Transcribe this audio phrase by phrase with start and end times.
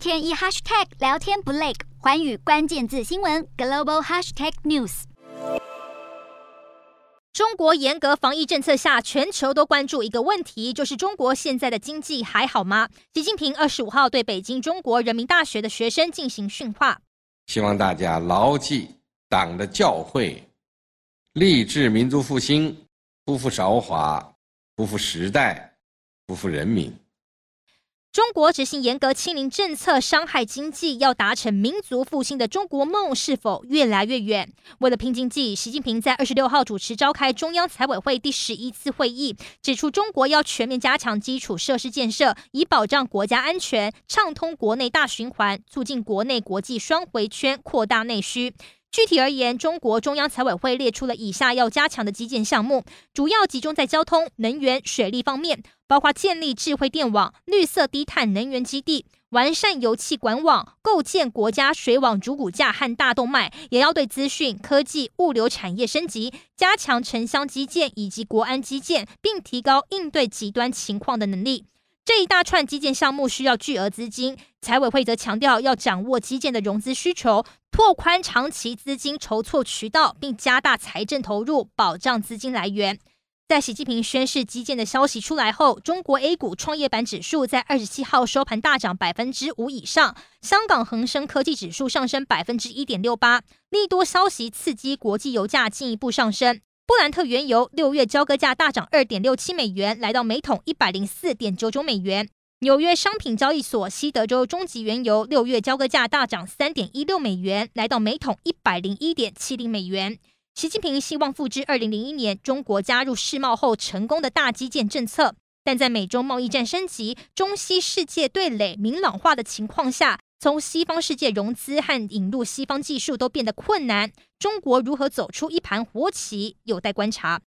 [0.00, 5.02] 天一 hashtag 聊天不累，寰宇关键字新闻 global hashtag news。
[7.34, 12.88] 中国严格防疫政策下，全球都关注一个问题，就是中国现在的经济还好吗？
[13.12, 17.02] 习近平二十五号对北京中国人民大学的学生进行训话，
[17.48, 18.88] 希望大家牢记
[19.28, 20.42] 党的教诲，
[21.34, 22.74] 立志民族复兴，
[23.26, 24.34] 不负韶华，
[24.74, 25.76] 不负时代，
[26.26, 26.90] 不负人民。
[28.12, 34.52] 中国执行严格清零政策，伤害经济，要达成民族复兴的中国梦是否越来越远？
[34.80, 48.52] 为了拼经济，习近平在二十六号主持召开中央财委会第十一次会议，指出中国要全面加强基础设施建设，以保障国家安全，畅通国内大循环，促进国内国际双回圈，扩大内需。
[48.92, 71.64] 具体而言，中国中央财委会列出了以下要加强的基建项目，主要集中在交通、能源、水利方面，包括建立智慧电网、绿色低碳能源基地，完善油气管网，构建国家水网主骨架和大动脉，也要对资讯科技、物流产业升级，加强城乡基建以及国安基建，并提高应对极端情况的能力。
[72.12, 82.98] 这一大串基建项目需要巨额资金，财委会则强调要掌握基建的融资需求，拓宽长期资金筹措渠道，并加大财政投入，保障资金来源。
[83.46, 96.60] 在习近平宣示基建的消息出来后，中国 A 股创业板指数在二十七号收盘大涨百分之五以上，香港恒生科技指数上升百分之一点六八，利多消息刺激国际油价进一步上升。
[96.90, 102.28] 布兰特原油六月交割价大涨二点六七美元，来到每桶一百零四点九九美元。
[102.62, 110.18] 纽约商品交易所西德州中级原油六月交割价大涨三点一六美元，来到每桶一百零一点七零美元。
[110.56, 120.18] 习近平希望复制二零零一年中国加入世贸后成功的大基建政策，但在美中贸易战升级、中西世界对垒明朗化的情况下。
[120.42, 127.38] 从西方世界融资和引入西方技术都变得困难，中国如何走出一盘活棋，有待观察。